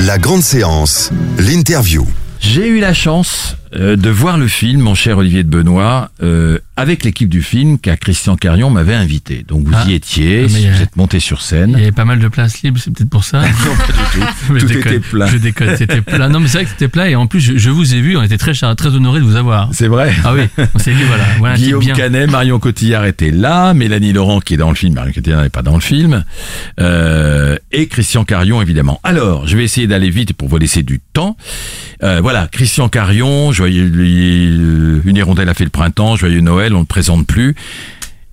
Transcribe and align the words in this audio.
La 0.00 0.18
grande 0.18 0.42
séance, 0.42 1.12
l'interview. 1.38 2.04
J'ai 2.40 2.66
eu 2.66 2.80
la 2.80 2.92
chance 2.92 3.56
euh, 3.74 3.96
de 3.96 4.10
voir 4.10 4.36
le 4.38 4.48
film, 4.48 4.80
mon 4.80 4.94
cher 4.94 5.18
Olivier 5.18 5.44
de 5.44 5.48
Benoît, 5.48 6.10
euh, 6.20 6.58
avec 6.76 7.04
l'équipe 7.04 7.28
du 7.28 7.42
film 7.42 7.78
qu'à 7.78 7.96
Christian 7.96 8.36
Carion 8.36 8.68
m'avait 8.70 8.94
invité. 8.94 9.44
Donc 9.46 9.64
vous 9.66 9.72
Ah. 9.74 9.84
y 9.88 9.94
étiez, 9.94 10.42
Ah, 10.44 10.48
vous 10.48 10.82
êtes 10.82 10.96
monté 10.96 11.20
sur 11.20 11.38
Il 11.38 11.42
y 11.42 11.44
scène. 11.46 11.74
avait 11.76 11.92
pas 11.92 12.04
mal 12.04 12.18
de 12.18 12.28
places 12.28 12.62
libres, 12.62 12.80
c'est 12.82 12.90
peut-être 12.92 13.10
pour 13.10 13.24
ça. 13.24 13.42
Non, 13.64 13.76
pas 13.76 13.86
du 13.86 14.20
tout. 14.20 14.58
Tout 14.58 14.66
déconne. 14.66 14.92
était 14.92 15.00
plein. 15.00 15.26
Je 15.26 15.36
déconne, 15.36 15.76
c'était 15.76 16.00
plein. 16.00 16.28
Non, 16.28 16.40
mais 16.40 16.48
c'est 16.48 16.58
vrai 16.58 16.64
que 16.64 16.70
c'était 16.70 16.88
plein 16.88 17.04
et 17.06 17.14
en 17.16 17.26
plus, 17.26 17.40
je, 17.40 17.56
je 17.56 17.70
vous 17.70 17.94
ai 17.94 18.00
vu, 18.00 18.16
on 18.16 18.22
était 18.22 18.38
très, 18.38 18.52
très 18.52 18.88
honorés 18.88 19.20
de 19.20 19.24
vous 19.24 19.36
avoir. 19.36 19.68
C'est 19.72 19.88
vrai. 19.88 20.12
Ah 20.24 20.34
oui, 20.34 20.42
on 20.74 20.78
s'est 20.78 20.92
dit, 20.94 21.02
voilà, 21.38 21.56
Guillaume 21.56 21.80
bien. 21.84 21.94
Canet, 21.94 22.30
Marion 22.30 22.58
Cotillard 22.58 23.04
était 23.04 23.30
là, 23.30 23.72
Mélanie 23.74 24.12
Laurent 24.12 24.40
qui 24.40 24.54
est 24.54 24.56
dans 24.58 24.70
le 24.70 24.74
film, 24.76 24.94
Marion 24.94 25.12
Cotillard 25.12 25.42
n'est 25.42 25.48
pas 25.50 25.62
dans 25.62 25.74
le 25.74 25.80
film, 25.80 26.24
euh, 26.80 27.56
et 27.72 27.86
Christian 27.86 28.24
Carion 28.24 28.60
évidemment. 28.62 29.00
Alors, 29.04 29.46
je 29.46 29.56
vais 29.56 29.64
essayer 29.64 29.86
d'aller 29.86 30.10
vite 30.10 30.32
pour 30.32 30.48
vous 30.48 30.58
laisser 30.58 30.82
du 30.82 31.00
temps. 31.12 31.36
Euh, 32.02 32.20
voilà, 32.20 32.48
Christian 32.50 32.88
Carion, 32.88 33.52
joyeux, 33.52 33.90
euh, 33.94 35.00
une 35.04 35.16
hirondelle 35.16 35.48
a 35.48 35.54
fait 35.54 35.64
le 35.64 35.70
printemps, 35.70 36.16
joyeux 36.16 36.40
Noël, 36.40 36.63
on 36.72 36.78
ne 36.78 36.82
le 36.82 36.86
présente 36.86 37.26
plus. 37.26 37.54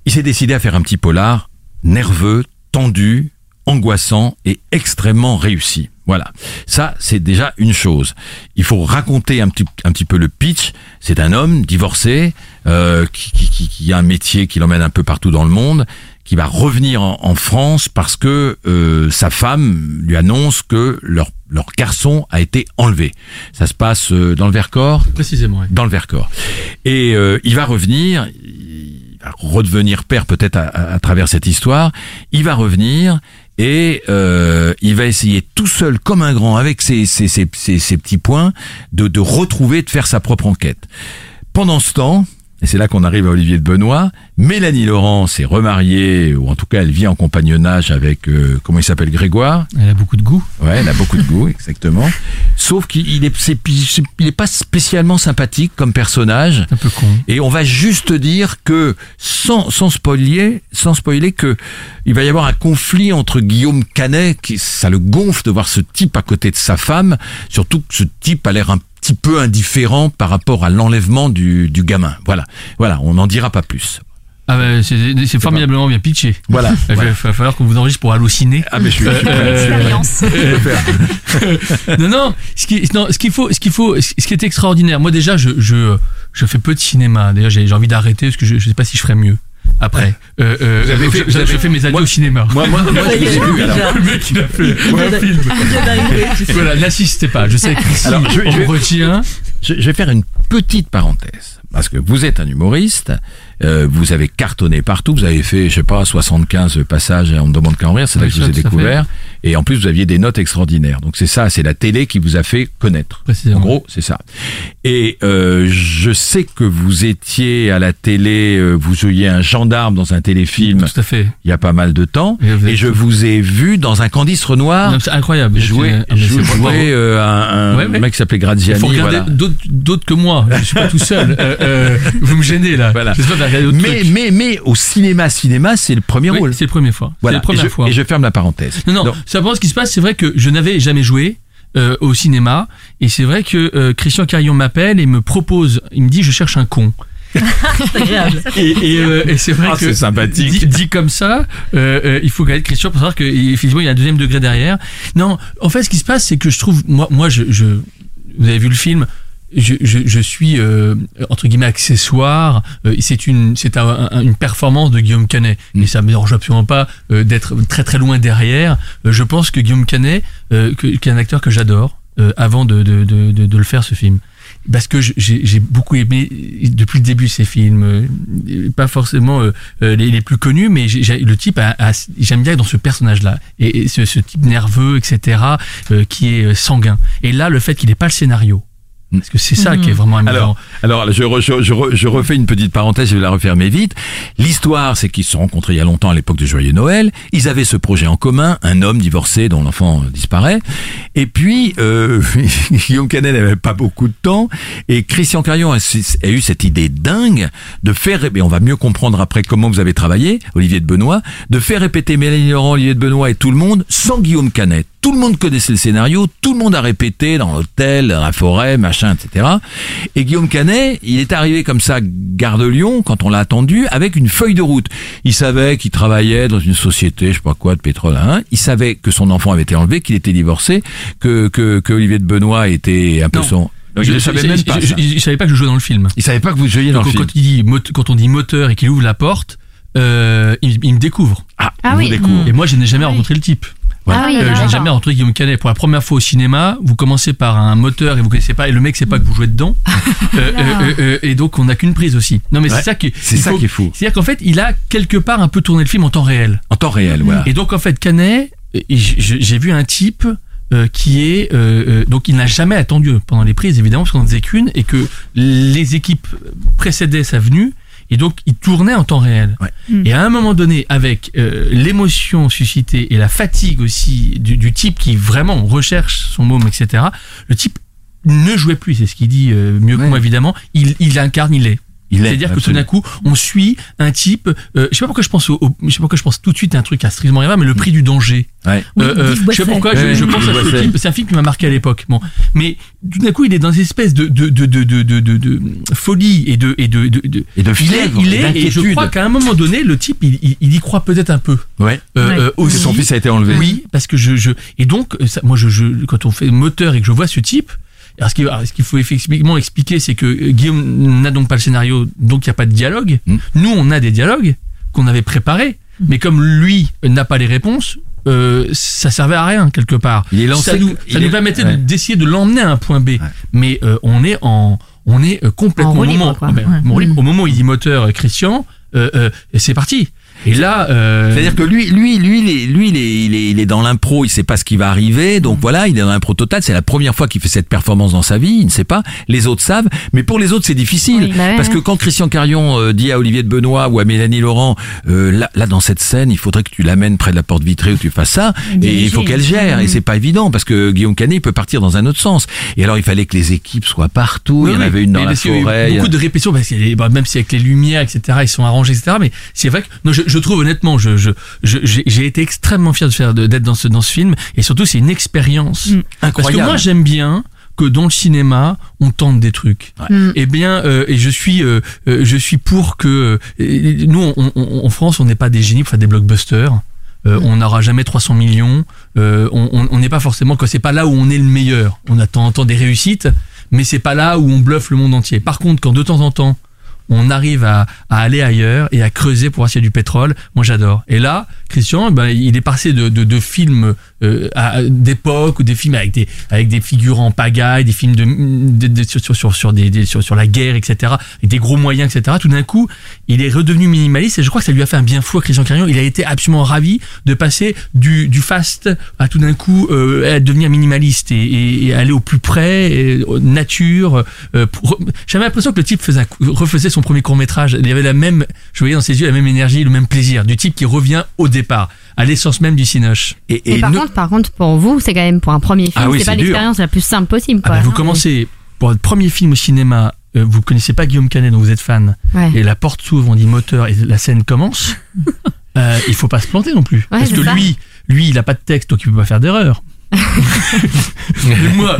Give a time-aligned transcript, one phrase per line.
[0.05, 1.49] Il s'est décidé à faire un petit polar
[1.83, 3.31] nerveux, tendu,
[3.65, 5.89] angoissant et extrêmement réussi.
[6.07, 6.31] Voilà.
[6.65, 8.15] Ça, c'est déjà une chose.
[8.55, 10.73] Il faut raconter un petit, un petit peu le pitch.
[10.99, 12.33] C'est un homme divorcé,
[12.67, 15.85] euh, qui a un métier qui l'emmène un peu partout dans le monde,
[16.23, 21.29] qui va revenir en, en France parce que euh, sa femme lui annonce que leur,
[21.49, 23.11] leur garçon a été enlevé.
[23.53, 25.05] Ça se passe euh, dans le Vercors?
[25.13, 25.67] Précisément, ouais.
[25.71, 26.29] dans le Vercors.
[26.85, 31.47] Et euh, il va revenir, il va redevenir père peut-être à, à- à travers cette
[31.47, 31.91] histoire.
[32.31, 33.19] Il va revenir
[33.57, 37.79] et euh, il va essayer tout seul, comme un grand, avec ses, ses, ses, ses-
[37.79, 38.53] ses petits points,
[38.93, 40.87] de, de retrouver, de faire sa propre enquête.
[41.53, 42.25] Pendant ce temps,
[42.61, 46.55] et c'est là qu'on arrive à Olivier de Benoît, Mélanie Laurent s'est remariée, ou en
[46.55, 50.17] tout cas elle vit en compagnonnage avec, euh, comment il s'appelle, Grégoire Elle a beaucoup
[50.17, 50.43] de goût.
[50.61, 52.09] Ouais, elle a beaucoup de goût, exactement.
[52.55, 53.57] Sauf qu'il est, c'est-
[54.19, 56.65] il est pas spécialement sympathique comme personnage.
[56.71, 57.07] Un peu con.
[57.27, 61.57] Et on va juste dire que, sans, sans spoiler, sans spoiler que
[62.05, 65.67] il va y avoir un conflit entre Guillaume Canet, qui, ça le gonfle de voir
[65.67, 67.17] ce type à côté de sa femme,
[67.49, 71.69] surtout que ce type a l'air un petit peu indifférent par rapport à l'enlèvement du,
[71.69, 72.15] du gamin.
[72.25, 72.45] Voilà,
[72.77, 74.01] voilà, on n'en dira pas plus.
[74.47, 76.35] Ah bah, c'est c'est formidablement bien pitché.
[76.49, 76.73] Voilà.
[76.89, 78.63] Il va falloir qu'on vous enregistre pour halluciner.
[78.71, 79.35] Ah mais je suis, je suis prêt.
[81.87, 82.35] Euh, non, non.
[82.55, 84.99] Ce qui, non, ce qu'il faut, ce qu'il faut, ce qui est extraordinaire.
[84.99, 85.95] Moi déjà, je, je,
[86.33, 87.33] je fais peu de cinéma.
[87.33, 89.37] D'ailleurs, j'ai j'ai envie d'arrêter parce que je, je sais pas si je ferais mieux
[89.79, 90.15] après.
[90.39, 92.47] Euh, euh, Vous avez fait- je, fais mes adieux moi- au cinéma.
[92.53, 93.61] Moi, moi, moi, je l'ai vu.
[93.63, 93.93] alors.
[93.95, 95.39] le mec, il a fait un film.
[96.53, 97.47] Voilà, n'assistez pas.
[97.47, 99.21] Je sais qu'ici, Alors, je- on je vais- retient.
[99.61, 101.59] Je, je vais faire une petite parenthèse.
[101.71, 103.13] Parce que vous êtes un humoriste,
[103.63, 107.47] euh, vous avez cartonné partout, vous avez fait, je sais pas, 75 passages et on
[107.47, 109.05] ne demande qu'à en rire, c'est là que je vous ai découvert.
[109.43, 111.01] Et en plus, vous aviez des notes extraordinaires.
[111.01, 113.21] Donc c'est ça, c'est la télé qui vous a fait connaître.
[113.23, 113.57] Précisément.
[113.57, 114.19] En gros, c'est ça.
[114.83, 119.95] Et euh, je sais que vous étiez à la télé, euh, vous jouiez un gendarme
[119.95, 121.27] dans un téléfilm Tout à fait.
[121.43, 122.37] il y a pas mal de temps.
[122.67, 125.59] Et je vous ai vu dans un Candice Renoir C'est incroyable.
[125.59, 127.99] jouer, Ah, jouer, euh, un, un Ouais, ouais.
[127.99, 128.79] mec qui s'appelait Il Graziani.
[128.79, 129.31] faut regarder voilà.
[129.31, 130.47] d'autres d'autres que moi.
[130.59, 131.35] Je suis pas tout seul.
[131.39, 132.91] Euh, euh, vous me gênez là.
[132.91, 133.13] Voilà.
[133.73, 134.11] Mais, trucs.
[134.11, 136.53] mais, mais au cinéma, cinéma, c'est le premier Oui, rôle.
[136.53, 137.13] c'est la première fois.
[137.21, 137.37] Voilà.
[137.37, 137.89] C'est la première et, je, fois.
[137.89, 138.83] et je ferme la parenthèse.
[138.87, 141.37] Non, non, Donc, simplement ce qui se passe, c'est vrai que je n'avais jamais joué
[141.77, 142.67] euh, au cinéma,
[142.99, 146.31] et c'est vrai que euh, Christian Carillon m'appelle et me propose, il me dit je
[146.31, 146.93] cherche un con.
[148.57, 150.51] Et, et, euh, et c'est vrai Ah, que c'est sympathique.
[150.51, 153.85] Dit, dit comme ça, euh, euh, il faut connaître Christian pour savoir que effectivement il
[153.85, 154.77] y a un deuxième degré derrière.
[155.15, 157.65] Non, en fait, ce qui se passe, c'est que je trouve, moi, moi, je, je
[158.37, 159.07] vous avez vu le film.
[159.55, 160.95] Je, je, je suis euh,
[161.29, 162.63] entre guillemets accessoire.
[162.85, 165.83] Euh, c'est une c'est un- un- une performance de Guillaume Canet, Mm.
[165.83, 168.77] et ça me dérange absolument pas euh, d'être très très loin derrière.
[169.05, 170.23] Euh, je pense que Guillaume Canet,
[170.53, 173.63] euh, qui est un acteur que j'adore, euh, avant de, de, de, de, de le
[173.63, 174.19] faire ce film
[174.71, 176.27] parce que j'ai j'ai beaucoup aimé
[176.75, 179.41] depuis le début ces films, euh, pas forcément
[179.81, 182.77] les, les plus connus, mais j'ai- j'ai- le type, a- a- j'aime bien dans ce
[182.77, 185.41] personnage-là, et, et ce, ce type nerveux, etc.,
[185.91, 186.99] euh, qui est sanguin.
[187.23, 188.61] Et là, le fait qu'il n'ait pas le scénario,
[189.11, 190.55] parce que c'est ça qui est vraiment amusant.
[190.83, 193.29] Alors, alors je, re- je, je re- je refais une petite parenthèse, je vais la
[193.29, 193.93] refermer vite.
[194.37, 197.11] L'histoire, c'est qu'ils se sont rencontrés il y a longtemps à l'époque de Joyeux Noël.
[197.31, 200.59] Ils avaient ce projet en commun, un homme divorcé dont l'enfant disparaît.
[201.15, 202.21] Et puis, euh,
[202.71, 204.49] Guillaume Canet n'avait pas beaucoup de temps.
[204.87, 207.49] Et Christian Carion a, a eu cette idée dingue
[207.83, 211.21] de faire, et on va mieux comprendre après comment vous avez travaillé, Olivier de Benoît,
[211.49, 214.85] de faire répéter Mélanie Laurent, Olivier de Benoît et tout le monde sans Guillaume Canet.
[215.01, 218.31] Tout le monde connaissait le scénario, tout le monde a répété dans l'hôtel, dans la
[218.31, 219.45] forêt, machin, etc.
[220.15, 223.87] Et Guillaume Canet, il est arrivé comme ça, gare de Lyon, quand on l'a attendu,
[223.87, 224.85] avec une feuille de route.
[225.23, 228.15] Il savait qu'il travaillait dans une société, je sais pas quoi, de pétrole.
[228.15, 228.41] Hein.
[228.51, 230.83] Il savait que son enfant avait été enlevé, qu'il était divorcé,
[231.19, 233.45] que, que, que Olivier de Benoît était un peu Non.
[233.45, 233.69] son...
[233.95, 234.79] Donc, il ne savait même pas.
[234.79, 236.07] je, je- je savais pas que je jouais dans le film.
[236.15, 237.25] Il savait pas que vous jouiez dans Donc, le film.
[237.25, 239.57] quand, il dit, mot- quand on dit moteur et qu'il ouvre la porte,
[239.97, 241.43] euh, il, il me découvre.
[241.57, 242.09] Ah, Ah il oui.
[242.09, 242.47] découvre.
[242.47, 243.13] Et moi, je n'ai jamais Ah oui.
[243.15, 243.65] rencontré le type.
[244.07, 245.59] Ah oui, Euh, j'ai jamais rencontré Guillaume Canet.
[245.59, 248.67] Pour la première fois au cinéma, vous commencez par un moteur et vous connaissez pas,
[248.67, 249.75] et le mec sait pas que vous jouez dedans.
[250.33, 252.41] Euh, euh, euh, euh, et donc on n'a qu'une prise aussi.
[252.53, 253.91] Non mais Ouais, c'est ça qui, c'est ça qui est fou.
[253.93, 256.61] C'est-à-dire qu'en fait, il a quelque part un peu tourné le film en temps réel.
[256.69, 257.43] En temps réel, voilà.
[257.45, 258.49] Et donc en fait, Canet,
[258.89, 260.25] j'ai vu un type
[260.73, 264.13] euh, qui est euh, euh, donc il n'a jamais attendu pendant les prises évidemment parce
[264.13, 265.05] qu'on n'en faisait qu'une et que
[265.35, 266.27] les équipes
[266.77, 267.73] précédaient sa venue
[268.11, 269.57] et donc il tournait en temps réel.
[269.59, 269.71] Ouais.
[269.89, 270.05] Mm.
[270.05, 274.73] Et à un moment donné, avec euh, l'émotion suscitée et la fatigue aussi du, du
[274.73, 277.05] type qui vraiment recherche son môme, etc.
[277.47, 277.79] Le type
[278.25, 280.53] ne jouait plus, c'est ce qu'il dit euh, mieux que moi évidemment.
[280.73, 281.79] Il, il incarne, il est.
[282.11, 284.49] Il est, C'est-à-dire que tout d'un coup, on suit un type.
[284.77, 286.41] euh, je sais pas pourquoi je pense au, au- je sais pas pourquoi je pense
[286.41, 288.47] tout de suite à un truc à strictement rien, mais le prix du danger.
[288.65, 288.83] Ouais.
[288.95, 290.75] Oui, Euh, euh, Yves je sais pas pourquoi je, Ouais, je Yves pense à ce
[290.81, 290.91] film.
[290.97, 292.05] C'est un film qui m'a marqué à l'époque.
[292.09, 292.19] Bon,
[292.53, 292.77] mais
[293.11, 295.37] tout d'un coup, il est dans une espèce de de de de de, de, de-
[295.37, 295.61] de
[295.93, 298.69] folie et de et de de, de- Et de il est, fièvre, il est, et
[298.71, 301.39] je crois qu'à un moment donné, le type, il, il, il y croit peut-être un
[301.39, 301.57] peu.
[301.79, 301.99] Ouais.
[302.17, 302.39] Euh, Ouais.
[302.39, 302.77] euh, Que aussi.
[302.77, 303.55] son fils a été enlevé.
[303.57, 306.51] Oui, parce que je, je et donc euh, ça, moi je, je quand on fait
[306.51, 307.71] moteur et que je vois ce type,
[308.19, 308.29] alors
[308.65, 312.45] ce qu'il faut effectivement expliquer, c'est que euh, Guillaume n'a donc pas le scénario, donc
[312.45, 313.19] il n'y a pas de dialogue.
[313.25, 313.37] Mm.
[313.55, 314.55] Nous, on a des dialogues
[314.91, 315.77] qu'on avait préparés,
[316.07, 317.97] mais comme lui n'a pas les réponses.
[318.27, 320.25] Euh, ça servait à rien quelque part.
[320.31, 321.75] Il est lancé- ça nous, est- permettait ouais.
[321.77, 323.11] d'essayer de l'emmener à un point B.
[323.51, 324.77] Mais euh, on est en,
[325.07, 326.49] on est euh, complètement au moment, quoi.
[326.51, 327.07] Ouais.
[327.17, 330.09] au moment où il dit moteur Christian, euh, euh, c'est parti.
[330.45, 333.65] Et là, euh, C'est-à-dire que lui, lui, lui, lui, il est, il est, il est
[333.65, 336.33] dans l'impro, il sait pas ce qui va arriver, donc voilà, il est dans l'impro
[336.33, 336.63] total.
[336.63, 339.03] C'est la première fois qu'il fait cette performance dans sa vie, il ne sait pas.
[339.27, 342.27] Les autres savent, mais pour les autres, c'est difficile Oui, bah parce que quand Christian
[342.29, 344.75] Carion euh, dit à Olivier de Benoît ou à Mélanie Laurent,
[345.07, 347.63] euh, là, là, dans cette scène, il faudrait que tu l'amènes près de la porte
[347.63, 349.87] vitrée où tu fasses ça, et il faut qu'elle gère, et Mhm.
[349.89, 352.47] c'est pas évident parce que Guillaume Canet il peut partir dans un autre sens.
[352.77, 354.65] Et alors, il fallait que les équipes soient partout.
[354.67, 355.87] il y en Oui, avait une dans la parce qu'il y a eu forêt.
[355.89, 358.39] il y a- Beaucoup de répétitions, parce que bah, même si avec les lumières, etc.,
[358.41, 359.17] ils sont arrangés, etc.
[359.19, 361.31] Mais c'est vrai que non, je, je trouve honnêtement, je, je,
[361.63, 364.61] je- j'ai été extrêmement fier de faire de- d'être dans ce dans ce film, et
[364.63, 365.87] surtout c'est une expérience.
[365.87, 366.01] Mm.
[366.19, 366.63] Parce que Incroyable.
[366.69, 367.43] moi j'aime bien
[367.77, 369.93] que dans le cinéma on tente des trucs.
[370.09, 370.31] Mm.
[370.35, 374.51] Eh bien, euh, et je suis, euh, euh, je suis pour que euh, nous, on-
[374.55, 376.73] on- en France, on n'est pas des génies pour faire des blockbusters.
[377.27, 378.83] Euh, On n'aura jamais 300 millions.
[379.15, 381.99] Euh, on n'est pas forcément que c'est pas là où on est le meilleur.
[382.09, 383.29] On a de temps en temps des réussites,
[383.69, 385.39] mais c'est pas là où on bluffe le monde entier.
[385.39, 386.57] Par contre, quand de temps en temps
[387.11, 390.33] on arrive à, aller ailleurs et à creuser pour voir s'il y a du pétrole.
[390.55, 391.03] Moi, j'adore.
[391.07, 394.49] Et là, Christian, ben, il est passé de, de, films euh,
[394.89, 399.19] d'époque ou des films avec des avec des figures en pagaille, des films de, sur,
[399.19, 401.13] sur sur sur sur la guerre, etc.
[401.43, 402.37] Et des gros moyens, etc.
[402.39, 402.87] Tout d'un coup,
[403.27, 405.37] il est redevenu minimaliste et je crois que ça lui a fait un bien fou
[405.37, 405.87] à Christian Carion.
[405.87, 410.37] Il a été absolument ravi de passer du du fast à tout d'un coup euh,
[410.37, 414.23] à devenir minimaliste et, aller au plus près, nature.
[414.55, 414.65] euh,
[415.27, 416.01] J'avais l'impression que le type
[416.39, 417.77] refaisait son premier court métrage.
[417.79, 420.07] Il y avait la même, je voyais dans ses yeux la même énergie, le même
[420.07, 423.35] plaisir du type qui revient au départ, à l'essence même du cinoche.
[423.49, 425.93] Et, par nous- contre, par contre, pour vous, c'est quand même pour un premier film,
[425.97, 427.61] Ah oui, c'est pas l'expérience la plus simple possible.
[427.65, 428.47] Ah bah, vous commencez
[428.79, 430.13] pour votre premier film au cinéma.
[430.37, 432.51] euh, vous connaissez pas Guillaume Canet, dont vous êtes fan, Ouais.
[432.55, 434.95] et la porte s'ouvre, on dit moteur, et la scène commence.
[435.77, 437.53] euh, il faut pas se planter non plus, Ouais, parce que ça.
[437.53, 437.77] lui,
[438.07, 439.83] lui, il a pas de texte, donc il peut pas faire d'erreur.
[441.47, 441.97] Mais moi,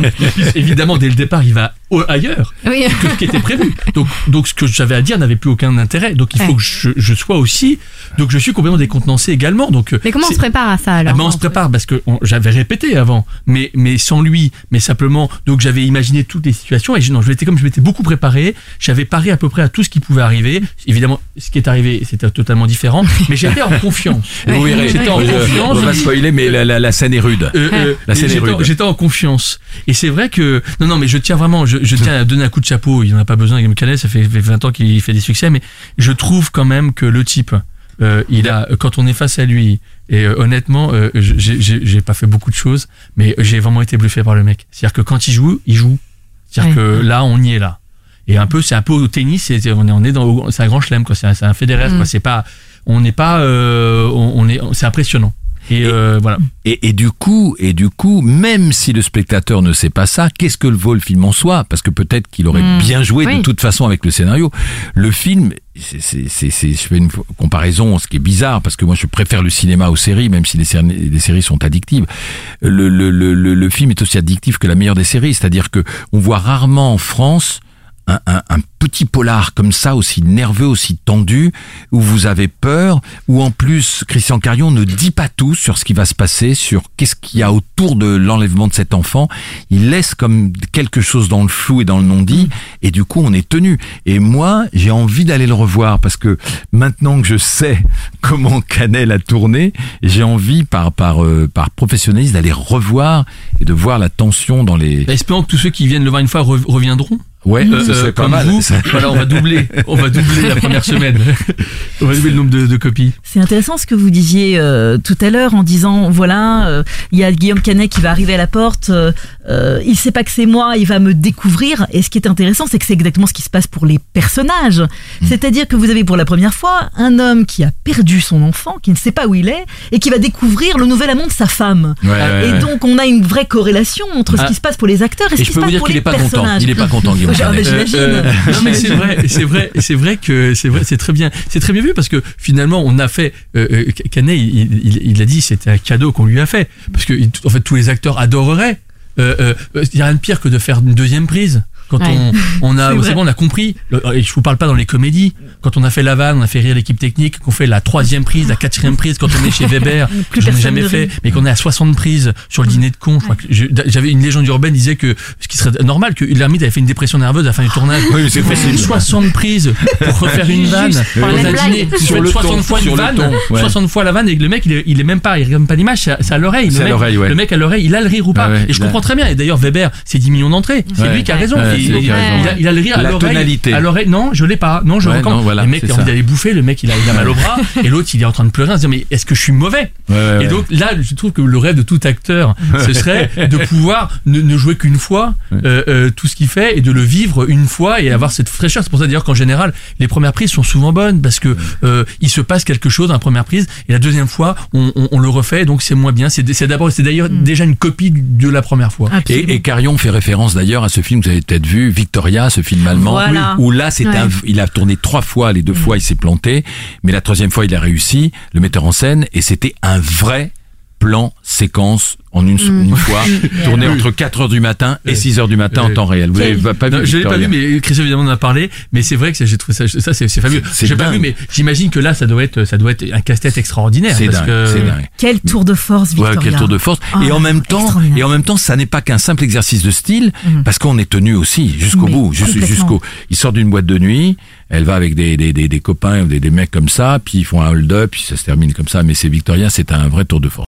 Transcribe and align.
évidemment, 0.54 0.96
dès 0.98 1.08
le 1.08 1.14
départ, 1.14 1.42
il 1.44 1.54
va 1.54 1.74
ailleurs 2.08 2.54
Oui. 2.66 2.84
que 3.00 3.08
ce 3.10 3.14
qui 3.16 3.24
était 3.24 3.38
prévu. 3.40 3.74
Donc, 3.94 4.06
donc 4.28 4.48
ce 4.48 4.54
que 4.54 4.66
j'avais 4.66 4.94
à 4.94 5.02
dire 5.02 5.18
n'avait 5.18 5.36
plus 5.36 5.50
aucun 5.50 5.76
intérêt. 5.78 6.14
Donc, 6.14 6.30
il 6.34 6.40
faut 6.40 6.52
Ouais. 6.52 6.56
que 6.56 6.62
je, 6.62 6.90
je 6.96 7.14
sois 7.14 7.36
aussi. 7.38 7.78
Donc, 8.18 8.30
je 8.30 8.38
suis 8.38 8.52
complètement 8.52 8.78
décontenancé 8.78 9.32
également. 9.32 9.70
Donc, 9.70 9.92
euh, 9.92 9.98
Mais 10.04 10.10
comment 10.12 10.26
on 10.28 10.32
se 10.32 10.38
prépare 10.38 10.68
à 10.70 10.78
ça 10.78 10.92
ah 10.94 10.98
alors 10.98 11.16
ben, 11.16 11.24
on 11.24 11.30
se 11.30 11.38
prépare 11.38 11.70
parce 11.70 11.86
que 11.86 12.02
j'avais 12.22 12.50
répété 12.50 12.96
avant, 12.96 13.26
mais 13.46 13.70
mais 13.74 13.96
sans 13.98 14.20
lui, 14.20 14.52
mais 14.70 14.80
simplement. 14.80 15.30
Donc 15.46 15.60
j'avais 15.60 15.84
imaginé 15.84 16.24
toutes 16.24 16.44
les 16.46 16.52
situations 16.52 16.96
et 16.96 17.00
je, 17.00 17.12
non, 17.12 17.22
je 17.22 17.28
m'étais 17.28 17.46
comme 17.46 17.56
je 17.58 17.64
m'étais 17.64 17.80
beaucoup 17.80 18.02
préparé. 18.02 18.54
J'avais 18.78 19.04
paré 19.04 19.30
à 19.30 19.36
peu 19.36 19.48
près 19.48 19.62
à 19.62 19.68
tout 19.68 19.82
ce 19.82 19.88
qui 19.88 20.00
pouvait 20.00 20.22
arriver. 20.22 20.60
Évidemment, 20.86 21.20
ce 21.38 21.50
qui 21.50 21.58
est 21.58 21.68
arrivé, 21.68 22.02
c'était 22.08 22.30
totalement 22.30 22.66
différent, 22.66 23.04
mais 23.28 23.36
j'étais 23.36 23.62
en 23.62 23.70
confiance. 23.78 24.24
Vous 24.46 24.62
verrez, 24.62 24.88
J'étais 24.88 25.08
en 25.08 25.20
je- 25.20 25.26
confiance. 25.32 25.70
On 25.70 25.74
va 25.74 25.86
pas 25.88 25.94
spoiler, 25.94 26.32
mais 26.32 26.48
la, 26.50 26.64
la, 26.64 26.78
la 26.78 26.92
scène 26.92 27.14
est 27.14 27.20
rude. 27.20 27.50
Euh, 27.54 27.70
euh, 27.72 27.94
La 28.06 28.14
scène 28.14 28.30
est 28.30 28.38
rude. 28.38 28.56
J'étais 28.60 28.82
en 28.82 28.94
confiance. 28.94 29.58
Et 29.86 29.94
c'est 29.94 30.08
vrai 30.10 30.28
que 30.28 30.62
non 30.80 30.86
non 30.86 30.98
mais 30.98 31.08
je 31.08 31.18
tiens 31.18 31.36
vraiment 31.36 31.64
je, 31.66 31.78
je 31.82 31.96
tiens 31.96 32.14
à 32.20 32.24
donner 32.24 32.44
un 32.44 32.48
coup 32.48 32.60
de 32.60 32.64
chapeau. 32.66 33.02
Il 33.02 33.14
en 33.14 33.18
a 33.18 33.24
pas 33.24 33.36
besoin 33.36 33.58
Guillaume 33.58 33.74
Canet, 33.74 33.98
ça 33.98 34.08
fait, 34.08 34.22
fait 34.24 34.40
20 34.40 34.64
ans 34.64 34.72
qu'il 34.72 35.00
fait 35.00 35.12
des 35.12 35.20
succès, 35.20 35.50
mais 35.50 35.60
je 35.98 36.12
trouve 36.12 36.50
quand 36.50 36.64
même 36.64 36.92
que 36.94 37.06
le 37.06 37.24
type, 37.24 37.54
euh, 38.00 38.24
il 38.28 38.48
a 38.48 38.66
quand 38.78 38.98
on 38.98 39.06
est 39.06 39.12
face 39.12 39.38
à 39.38 39.44
lui 39.44 39.80
et 40.08 40.24
euh, 40.24 40.34
honnêtement, 40.38 40.90
euh, 40.92 41.10
j'ai- 41.14 42.00
pas 42.00 42.14
fait 42.14 42.26
beaucoup 42.26 42.50
de 42.50 42.56
choses, 42.56 42.88
mais 43.16 43.34
j'ai 43.38 43.60
vraiment 43.60 43.82
été 43.82 43.96
bluffé 43.96 44.22
par 44.22 44.34
le 44.34 44.42
mec. 44.42 44.66
C'est-à-dire 44.70 44.92
que 44.94 45.02
quand 45.02 45.28
il 45.28 45.32
joue, 45.32 45.60
il 45.66 45.74
joue. 45.76 45.98
C'est-à-dire 46.50 46.70
Ouais. 46.76 46.76
que 46.76 47.00
là 47.02 47.24
on 47.24 47.40
y 47.42 47.52
est 47.54 47.58
là. 47.58 47.78
Et 48.28 48.36
un 48.38 48.46
peu 48.46 48.62
c'est 48.62 48.74
un 48.74 48.82
peu 48.82 48.92
au 48.92 49.08
tennis, 49.08 49.44
c'est 49.44 49.72
on 49.72 49.86
est 49.88 49.92
on 49.92 50.04
est 50.04 50.12
dans 50.12 50.50
c'est 50.50 50.62
un 50.62 50.68
grand 50.68 50.80
chelem 50.80 51.04
quoi, 51.04 51.14
c'est 51.14 51.26
un, 51.26 51.34
un 51.48 51.54
Federer 51.54 51.90
Mm. 51.90 51.96
quoi. 51.96 52.04
C'est 52.06 52.20
pas 52.20 52.44
on 52.86 53.00
n'est 53.00 53.12
pas 53.12 53.40
euh, 53.40 54.06
on, 54.08 54.32
on 54.36 54.48
est 54.48 54.60
c'est 54.72 54.86
impressionnant. 54.86 55.32
Et, 55.70 55.82
Et- 55.82 55.86
euh, 55.86 56.18
voilà. 56.20 56.38
Et, 56.64 56.88
et 56.88 56.92
du 56.92 57.10
coup, 57.10 57.56
et 57.58 57.72
du 57.72 57.88
coup, 57.88 58.20
même 58.20 58.72
si 58.72 58.92
le 58.92 59.00
spectateur 59.02 59.62
ne 59.62 59.72
sait 59.72 59.90
pas 59.90 60.06
ça, 60.06 60.28
qu'est-ce 60.30 60.56
que 60.58 60.66
le 60.68 60.76
vol 60.76 61.00
film 61.00 61.24
en 61.24 61.32
soi? 61.32 61.64
Parce 61.64 61.82
que 61.82 61.90
peut-être 61.90 62.28
qu'il 62.28 62.46
aurait 62.48 62.62
Mm. 62.62 62.78
bien 62.78 63.02
joué 63.02 63.26
de 63.26 63.42
toute 63.42 63.60
façon 63.60 63.84
avec 63.86 64.04
le 64.04 64.10
scénario. 64.10 64.50
Le 64.94 65.10
film, 65.10 65.52
c'est, 65.76 66.00
c'est, 66.00 66.28
c'est, 66.28 66.50
c'est- 66.50 66.72
je 66.72 66.78
fais 66.88 66.98
une 66.98 67.08
comparaison, 67.36 67.98
ce 67.98 68.06
qui 68.06 68.16
est 68.16 68.20
bizarre, 68.20 68.60
parce 68.60 68.76
que 68.76 68.84
moi 68.84 68.94
je 68.94 69.06
préfère 69.06 69.42
le 69.42 69.50
cinéma 69.50 69.88
aux 69.88 69.96
séries, 69.96 70.28
même 70.28 70.44
si 70.44 70.56
les 70.58 70.64
séries, 70.64 71.08
les 71.10 71.18
séries 71.18 71.42
sont 71.42 71.62
addictives. 71.64 72.06
Le, 72.60 72.88
le, 72.88 73.10
le, 73.10 73.34
le, 73.34 73.54
le 73.54 73.70
film 73.70 73.90
est 73.90 74.02
aussi 74.02 74.18
addictif 74.18 74.58
que 74.58 74.66
la 74.66 74.74
meilleure 74.74 74.94
des 74.96 75.04
séries, 75.04 75.34
c'est-à-dire 75.34 75.70
que 75.70 75.82
on 76.12 76.18
voit 76.18 76.38
rarement 76.38 76.92
en 76.92 76.98
France 76.98 77.60
un, 78.06 78.18
un, 78.26 78.42
un 78.48 78.58
petit 78.78 79.04
polar 79.04 79.54
comme 79.54 79.70
ça, 79.72 79.94
aussi 79.94 80.22
nerveux, 80.22 80.66
aussi 80.66 80.96
tendu, 80.96 81.52
où 81.92 82.00
vous 82.00 82.26
avez 82.26 82.48
peur, 82.48 83.00
où 83.28 83.40
en 83.42 83.50
plus 83.50 84.04
Christian 84.08 84.38
Carion 84.40 84.70
ne 84.70 84.84
dit 84.84 85.12
pas 85.12 85.28
tout 85.28 85.54
sur 85.54 85.78
ce 85.78 85.84
qui 85.84 85.92
va 85.92 86.04
se 86.04 86.14
passer, 86.14 86.54
sur 86.54 86.82
qu'est-ce 86.96 87.14
qu'il 87.14 87.40
y 87.40 87.42
a 87.42 87.52
autour 87.52 87.94
de 87.96 88.06
l'enlèvement 88.06 88.66
de 88.68 88.72
cet 88.74 88.92
enfant. 88.94 89.28
Il 89.70 89.90
laisse 89.90 90.14
comme 90.14 90.52
quelque 90.72 91.00
chose 91.00 91.28
dans 91.28 91.42
le 91.42 91.48
flou 91.48 91.80
et 91.80 91.84
dans 91.84 91.98
le 91.98 92.04
non-dit, 92.04 92.48
et 92.82 92.90
du 92.90 93.04
coup 93.04 93.20
on 93.24 93.32
est 93.32 93.48
tenu. 93.48 93.78
Et 94.06 94.18
moi, 94.18 94.64
j'ai 94.72 94.90
envie 94.90 95.24
d'aller 95.24 95.46
le 95.46 95.54
revoir 95.54 95.98
parce 96.00 96.16
que 96.16 96.38
maintenant 96.72 97.20
que 97.20 97.26
je 97.28 97.36
sais 97.38 97.82
comment 98.20 98.60
Canel 98.60 99.12
a 99.12 99.18
tourné, 99.18 99.72
j'ai 100.02 100.22
envie 100.24 100.64
par 100.64 100.92
par 100.92 101.24
euh, 101.24 101.48
par 101.52 101.70
professionnalisme 101.70 102.32
d'aller 102.34 102.52
revoir 102.52 103.24
et 103.60 103.64
de 103.64 103.72
voir 103.72 103.98
la 103.98 104.08
tension 104.08 104.64
dans 104.64 104.76
les. 104.76 105.04
Espérons 105.08 105.42
que 105.42 105.48
tous 105.48 105.58
ceux 105.58 105.70
qui 105.70 105.86
viennent 105.86 106.04
le 106.04 106.10
voir 106.10 106.20
une 106.20 106.28
fois 106.28 106.42
re- 106.42 106.64
reviendront. 106.66 107.18
Ouais, 107.44 107.66
Euh, 107.66 107.84
ce 107.84 107.92
serait 107.94 108.12
pas 108.12 108.22
comme 108.22 108.30
mal. 108.32 108.46
vous, 108.46 108.60
voilà, 108.92 109.10
on 109.10 109.16
va 109.16 109.24
doubler, 109.24 109.68
on 109.88 109.96
va 109.96 110.08
doubler 110.10 110.48
la 110.48 110.54
première 110.56 110.84
semaine. 110.84 111.18
on 112.00 112.06
va 112.06 112.14
doubler 112.14 112.30
le 112.30 112.36
nombre 112.36 112.50
de, 112.50 112.66
de 112.66 112.76
copies. 112.76 113.12
C'est 113.24 113.40
intéressant 113.40 113.76
ce 113.76 113.86
que 113.86 113.94
vous 113.96 114.10
disiez 114.10 114.58
euh, 114.58 114.96
tout 114.98 115.16
à 115.20 115.30
l'heure 115.30 115.54
en 115.54 115.62
disant 115.64 116.08
voilà, 116.10 116.68
euh, 116.68 116.82
il 117.10 117.18
y 117.18 117.24
a 117.24 117.32
Guillaume 117.32 117.60
Canet 117.60 117.90
qui 117.90 118.00
va 118.00 118.10
arriver 118.10 118.34
à 118.34 118.36
la 118.36 118.46
porte, 118.46 118.90
euh, 118.90 119.10
euh, 119.48 119.80
il 119.84 119.96
sait 119.96 120.12
pas 120.12 120.22
que 120.22 120.30
c'est 120.30 120.46
moi, 120.46 120.74
il 120.76 120.86
va 120.86 120.98
me 121.00 121.14
découvrir. 121.14 121.86
Et 121.92 122.02
ce 122.02 122.10
qui 122.10 122.18
est 122.18 122.28
intéressant, 122.28 122.66
c'est 122.70 122.78
que 122.78 122.86
c'est 122.86 122.92
exactement 122.92 123.26
ce 123.26 123.32
qui 123.32 123.42
se 123.42 123.50
passe 123.50 123.66
pour 123.66 123.86
les 123.86 123.98
personnages. 124.12 124.80
Hmm. 124.80 125.26
C'est-à-dire 125.28 125.66
que 125.66 125.74
vous 125.76 125.90
avez 125.90 126.04
pour 126.04 126.16
la 126.16 126.24
première 126.24 126.54
fois 126.54 126.90
un 126.96 127.18
homme 127.18 127.44
qui 127.44 127.64
a 127.64 127.70
perdu 127.84 128.20
son 128.20 128.42
enfant, 128.42 128.76
qui 128.82 128.90
ne 128.92 128.96
sait 128.96 129.12
pas 129.12 129.26
où 129.26 129.34
il 129.34 129.48
est, 129.48 129.64
et 129.90 129.98
qui 129.98 130.10
va 130.10 130.18
découvrir 130.18 130.78
le 130.78 130.86
nouvel 130.86 131.10
amant 131.10 131.26
de 131.26 131.32
sa 131.32 131.46
femme. 131.46 131.94
Ouais, 132.04 132.10
ouais, 132.10 132.48
et 132.48 132.52
ouais. 132.52 132.58
donc 132.60 132.84
on 132.84 132.98
a 132.98 133.06
une 133.06 133.22
vraie 133.24 133.46
corrélation 133.46 134.06
entre 134.14 134.36
ce 134.36 134.42
Ah. 134.42 134.46
qui 134.46 134.54
se 134.54 134.60
passe 134.60 134.76
pour 134.76 134.86
les 134.88 135.02
acteurs 135.02 135.32
et, 135.32 135.36
ce 135.36 135.42
qui 135.42 135.48
je 135.48 135.52
se 135.52 135.54
peux 135.54 135.60
vous 135.60 135.64
passe 135.66 135.70
dire 135.70 135.78
pour 135.80 135.86
qu'il 135.88 135.94
les 135.94 136.00
est 136.00 136.02
pas 136.02 136.12
content. 136.12 136.22
personnages. 136.28 136.62
Il 136.62 136.70
est 136.70 136.74
pas 136.74 136.86
content, 136.86 137.14
Guillaume 137.14 137.31
Bah, 137.38 137.44
Canet. 137.52 137.64
j'imagine. 137.64 138.22
non 138.52 138.62
mais 138.64 138.74
c'est 138.74 138.88
vrai, 138.94 139.18
c'est 139.28 139.44
vrai, 139.44 139.70
c'est 139.78 139.94
vrai 139.94 140.16
que 140.16 140.54
c'est 140.54 140.68
vrai, 140.68 140.80
c'est 140.84 140.96
très 140.96 141.12
bien, 141.12 141.30
c'est 141.48 141.60
très 141.60 141.72
bien 141.72 141.82
vu 141.82 141.92
parce 141.94 142.08
que 142.08 142.22
finalement 142.38 142.82
on 142.84 142.98
a 142.98 143.08
fait. 143.08 143.32
Euh, 143.56 143.66
euh, 143.70 143.84
Canet, 144.10 144.38
il, 144.38 144.80
il, 144.84 144.98
il 145.10 145.22
a 145.22 145.24
dit 145.24 145.40
c'était 145.42 145.70
un 145.70 145.78
cadeau 145.78 146.12
qu'on 146.12 146.26
lui 146.26 146.40
a 146.40 146.46
fait 146.46 146.68
parce 146.92 147.04
que 147.04 147.12
il- 147.14 147.30
en 147.44 147.48
fait 147.50 147.60
tous 147.60 147.74
les 147.74 147.88
acteurs 147.88 148.18
adoreraient. 148.18 148.78
Euh, 149.18 149.54
euh, 149.76 149.84
il 149.92 149.98
y 149.98 150.02
a 150.02 150.06
rien 150.06 150.14
de 150.14 150.18
pire 150.20 150.40
que 150.40 150.48
de 150.48 150.58
faire 150.58 150.78
une 150.78 150.94
deuxième 150.94 151.26
prise. 151.26 151.64
Quand 151.98 152.06
Ouais. 152.08 152.32
on, 152.62 152.74
on 152.74 152.78
a, 152.78 152.90
C'est 153.02 153.14
bon, 153.14 153.24
on 153.24 153.26
a 153.26 153.34
compris. 153.34 153.76
Le- 153.90 154.00
Et 154.14 154.22
je 154.22 154.32
vous 154.32 154.42
parle 154.42 154.56
pas 154.56 154.66
dans 154.66 154.74
les 154.74 154.86
comédies. 154.86 155.34
Quand 155.60 155.76
on 155.76 155.84
a 155.84 155.90
fait 155.90 156.02
la 156.02 156.14
vanne, 156.14 156.38
on 156.38 156.42
a 156.42 156.46
fait 156.46 156.60
rire 156.60 156.74
l'équipe 156.74 156.98
technique, 156.98 157.38
qu'on 157.38 157.50
fait 157.50 157.66
la 157.66 157.80
troisième 157.80 158.24
prise, 158.24 158.48
la 158.48 158.56
quatrième 158.56 158.96
prise, 158.96 159.18
quand 159.18 159.28
on 159.40 159.46
est 159.46 159.50
chez 159.50 159.66
Weber, 159.66 160.08
je 160.38 160.50
n'ai 160.50 160.60
jamais 160.60 160.82
fait, 160.82 161.08
mais 161.24 161.30
qu'on 161.30 161.44
est 161.46 161.50
à 161.50 161.56
60 161.56 161.94
prises 161.96 162.32
sur 162.48 162.62
le 162.62 162.68
dîner 162.68 162.90
de 162.90 162.96
con. 162.96 163.18
Je 163.18 163.24
crois 163.24 163.36
que 163.36 163.42
je- 163.50 163.66
J'avais 163.86 164.10
une 164.10 164.22
légende 164.22 164.46
urbaine 164.46 164.72
disait 164.72 164.96
que 164.96 165.14
ce 165.40 165.48
qui 165.48 165.56
serait 165.58 165.82
normal 165.84 166.14
que 166.14 166.24
l'ermite 166.24 166.62
avait 166.62 166.70
fait 166.70 166.80
une 166.80 166.86
dépression 166.86 167.18
nerveuse 167.18 167.44
à 167.44 167.48
la 167.48 167.52
fin 167.52 167.62
du 167.64 167.68
tournage. 167.70 168.02
Oui, 168.14 168.28
c'est 168.30 168.42
possible. 168.42 168.78
60 168.78 169.32
prises 169.32 169.72
pour 170.00 170.18
refaire 170.20 170.48
une 170.48 170.66
vanne 170.66 170.92
pour 171.14 171.24
un 171.28 171.32
dîner. 171.34 171.88
Tu 171.98 172.04
Sur 172.04 172.16
fais 172.16 172.20
le 172.22 172.30
60 172.30 172.56
ton, 172.56 172.62
fois 172.62 172.78
sur 172.80 172.92
une 172.92 172.96
le 172.98 173.02
vanne, 173.02 173.16
ton, 173.16 173.54
ouais. 173.54 173.60
60 173.60 173.88
fois 173.88 174.04
la 174.04 174.12
vanne 174.12 174.28
et 174.28 174.34
le 174.36 174.48
mec 174.48 174.64
il 174.66 174.72
est, 174.72 174.82
il 174.86 175.00
est 175.00 175.04
même 175.04 175.20
pas, 175.20 175.38
il 175.38 175.44
regarde 175.44 175.66
pas 175.66 175.74
l'image, 175.74 176.00
c'est 176.02 176.10
à- 176.12 176.18
à 176.30 176.38
l'oreille. 176.38 176.66
Le 176.66 176.72
C'est 176.72 176.80
à 176.80 176.84
mec- 176.84 176.90
l'oreille, 176.92 177.16
ouais. 177.18 177.28
Le 177.28 177.34
mec 177.34 177.52
à 177.52 177.56
l'oreille, 177.56 177.84
il 177.84 177.94
a 177.94 178.00
le 178.00 178.06
rire 178.08 178.28
ou 178.28 178.32
pas. 178.32 178.46
Ah 178.46 178.50
ouais, 178.52 178.64
et 178.68 178.72
je 178.72 178.80
comprends 178.80 179.00
très 179.00 179.14
bien. 179.14 179.26
Et 179.26 179.34
d'ailleurs 179.34 179.58
Weber, 179.58 179.90
c'est 180.04 180.18
10 180.18 180.30
millions 180.30 180.50
d'entrées. 180.50 180.84
C'est 180.96 181.12
lui 181.12 181.24
qui 181.24 181.32
a 181.32 181.36
raison. 181.36 181.56
Il- 181.86 181.94
a 181.94 181.98
il- 181.98 182.12
raison. 182.12 182.36
il 182.42 182.48
a- 182.48 182.58
il 182.58 182.68
a 182.68 182.72
le 182.72 182.80
rire 182.80 182.98
à 182.98 183.02
La 183.02 183.10
l'oreille. 183.10 183.28
tonalité. 183.30 183.72
À 183.72 183.80
l'oreille, 183.80 184.08
non, 184.08 184.30
je 184.32 184.44
l'ai 184.44 184.56
pas. 184.56 184.82
Non, 184.84 185.00
je 185.00 185.08
Ouais, 185.10 185.20
non, 185.22 185.40
voilà, 185.40 185.62
le 185.64 185.68
mec 185.68 185.82
il 185.84 185.90
a 185.90 185.94
envie 185.94 186.04
d'aller 186.04 186.22
bouffer, 186.22 186.52
le 186.52 186.62
mec 186.62 186.82
il 186.82 186.90
a, 186.90 186.94
il 186.96 187.10
a 187.10 187.12
mal 187.12 187.28
au 187.28 187.34
bras, 187.34 187.56
et 187.84 187.88
l'autre 187.88 188.08
il 188.14 188.22
est 188.22 188.24
en 188.24 188.32
train 188.32 188.44
de 188.44 188.50
pleurer, 188.50 188.70
en 188.70 188.74
se 188.74 188.80
disant 188.80 188.88
mais 188.90 189.06
est-ce 189.10 189.26
que 189.26 189.34
je 189.34 189.40
suis 189.40 189.52
mauvais? 189.52 189.90
Ouais, 190.08 190.14
ouais, 190.16 190.44
Et 190.44 190.48
donc 190.48 190.66
là, 190.70 190.92
je 191.00 191.14
trouve 191.14 191.32
que 191.32 191.42
le 191.42 191.58
rêve 191.58 191.76
de 191.76 191.82
tout 191.82 192.00
acteur, 192.04 192.54
ce 192.86 192.92
serait 192.92 193.30
de 193.50 193.56
pouvoir 193.58 194.20
ne, 194.26 194.40
ne 194.40 194.56
jouer 194.56 194.76
qu'une 194.76 194.98
fois 194.98 195.34
euh, 195.52 195.82
euh, 195.88 196.10
tout 196.10 196.26
ce 196.26 196.36
qu'il 196.36 196.48
fait 196.48 196.78
et 196.78 196.80
de 196.80 196.90
le 196.92 197.02
vivre 197.02 197.48
une 197.48 197.66
fois 197.66 198.00
et 198.00 198.10
avoir 198.10 198.32
cette 198.32 198.48
fraîcheur. 198.48 198.82
C'est 198.82 198.90
pour 198.90 198.98
ça 198.98 199.06
d'ailleurs 199.06 199.24
qu'en 199.24 199.34
général, 199.34 199.72
les 199.98 200.08
premières 200.08 200.32
prises 200.32 200.50
sont 200.50 200.62
souvent 200.62 200.92
bonnes 200.92 201.20
parce 201.20 201.40
que 201.40 201.56
euh, 201.84 202.04
il 202.20 202.28
se 202.28 202.40
passe 202.40 202.64
quelque 202.64 202.88
chose 202.88 203.08
dans 203.08 203.14
la 203.14 203.18
première 203.18 203.44
prise 203.44 203.66
et 203.88 203.92
la 203.92 203.98
deuxième 203.98 204.28
fois, 204.28 204.54
on, 204.72 204.92
on- 204.96 205.08
on 205.12 205.18
le 205.18 205.28
refait, 205.28 205.64
donc 205.64 205.82
c'est 205.82 205.94
moins 205.94 206.12
bien. 206.12 206.28
C'est 206.28 206.42
d'abord, 206.66 206.90
c'est 206.92 207.02
d'ailleurs 207.02 207.28
déjà 207.28 207.64
une 207.64 207.76
copie 207.76 208.12
de 208.14 208.48
la 208.48 208.62
première 208.62 208.92
fois. 208.92 209.10
Et, 209.28 209.54
et 209.54 209.60
Carion 209.60 209.96
fait 209.98 210.10
référence 210.10 210.54
d'ailleurs 210.54 210.84
à 210.84 210.88
ce 210.88 211.00
film 211.00 211.20
que 211.20 211.26
vous 211.26 211.32
avez 211.32 211.40
peut-être 211.42 211.66
vu, 211.66 211.71
Victoria, 211.78 212.50
ce 212.50 212.60
film 212.62 212.86
allemand, 212.86 213.12
Voilà. 213.12 213.54
où 213.58 213.70
là 213.70 213.90
c'est 213.90 214.06
Ouais. 214.06 214.16
un, 214.16 214.28
il 214.44 214.60
a 214.60 214.68
tourné 214.68 214.96
trois 214.96 215.22
fois, 215.22 215.52
les 215.52 215.62
deux 215.62 215.74
fois 215.74 215.96
il 215.96 216.00
s'est 216.00 216.14
planté, 216.14 216.64
mais 217.02 217.12
la 217.12 217.20
troisième 217.20 217.50
fois 217.50 217.64
il 217.64 217.74
a 217.74 217.80
réussi, 217.80 218.32
le 218.52 218.60
metteur 218.60 218.84
en 218.84 218.92
scène, 218.92 219.26
et 219.32 219.42
c'était 219.42 219.74
un 219.82 219.98
vrai 219.98 220.50
plan 221.02 221.32
séquence 221.42 222.16
en 222.34 222.46
une, 222.46 222.58
une 222.58 222.96
fois, 222.96 223.20
tourné 223.64 223.86
entre 223.88 224.10
4 224.10 224.40
heures 224.42 224.48
du 224.48 224.60
matin 224.60 224.98
et 225.04 225.14
6 225.14 225.38
heures 225.38 225.48
du 225.48 225.56
matin 225.56 225.82
en 225.82 225.90
temps 225.92 226.06
réel. 226.06 226.30
Vous 226.30 226.38
l'avez 226.38 226.72
pas 226.72 226.88
Non, 226.88 227.00
vu 227.00 227.06
je 227.06 227.18
l'ai 227.18 227.24
pas 227.24 227.36
vu, 227.36 227.46
mais 227.48 227.78
Christophe 227.80 228.04
évidemment 228.06 228.22
en 228.22 228.28
a 228.28 228.36
parlé. 228.38 228.70
Mais 228.92 229.02
c'est 229.02 229.16
vrai 229.16 229.32
que 229.32 229.38
ça, 229.38 229.44
j'ai 229.44 229.58
trouvé 229.58 229.74
ça, 229.76 229.86
ça 229.86 230.14
c'est 230.14 230.28
c'est 230.28 230.40
fabuleux. 230.40 230.62
J'ai 230.82 230.96
pas 230.96 231.10
vu, 231.10 231.18
mais 231.18 231.34
j'imagine 231.52 231.90
que 231.90 231.98
là, 232.00 232.14
ça 232.14 232.26
doit 232.26 232.42
être, 232.42 232.64
ça 232.64 232.78
doit 232.78 232.92
être 232.92 233.04
un 233.12 233.20
casse-tête 233.20 233.58
extraordinaire. 233.58 234.14
C'est 234.16 234.26
parce 234.26 234.38
dingue, 234.38 234.46
que- 234.46 234.66
c'est 234.66 234.80
dingue. 234.86 235.08
Quel 235.18 235.40
tour 235.40 235.64
de 235.66 235.74
force, 235.74 236.10
Victoria. 236.10 236.38
Ouais, 236.38 236.44
quel 236.44 236.56
tour 236.56 236.68
de 236.68 236.78
force. 236.78 237.00
et 237.22 237.30
Ah, 237.30 237.34
en 237.34 237.40
même 237.40 237.60
temps, 237.62 237.86
et 238.16 238.22
en 238.22 238.28
même 238.30 238.44
temps, 238.44 238.56
ça 238.56 238.76
n'est 238.76 238.86
pas 238.86 239.02
qu'un 239.02 239.18
simple 239.18 239.44
exercice 239.44 239.82
de 239.82 239.90
style, 239.90 240.32
Mhm. 240.46 240.62
parce 240.64 240.78
qu'on 240.78 240.96
est 240.98 241.10
tenu 241.10 241.34
aussi 241.34 241.68
jusqu'au 241.78 242.06
bout, 242.06 242.32
jusqu'au. 242.32 243.02
Il 243.28 243.36
sort 243.36 243.52
d'une 243.52 243.68
boîte 243.68 243.86
de 243.86 243.98
nuit, 243.98 244.36
elle 244.70 244.84
va 244.84 244.94
avec 244.94 245.14
des 245.14 245.36
des 245.36 245.52
des, 245.52 245.68
des 245.68 245.80
copains, 245.80 246.24
des, 246.24 246.40
des 246.40 246.50
mecs 246.50 246.70
comme 246.70 246.88
ça, 246.88 247.18
puis 247.22 247.38
ils 247.40 247.44
font 247.44 247.60
un 247.60 247.68
hold-up, 247.72 248.12
puis 248.12 248.22
ça 248.22 248.36
se 248.38 248.44
termine 248.44 248.72
comme 248.72 248.88
ça. 248.88 249.02
Mais 249.02 249.12
c'est 249.12 249.28
Victoria, 249.28 249.68
c'est 249.68 249.92
un 249.92 250.08
vrai 250.08 250.24
tour 250.24 250.40
de 250.40 250.48
force. 250.48 250.60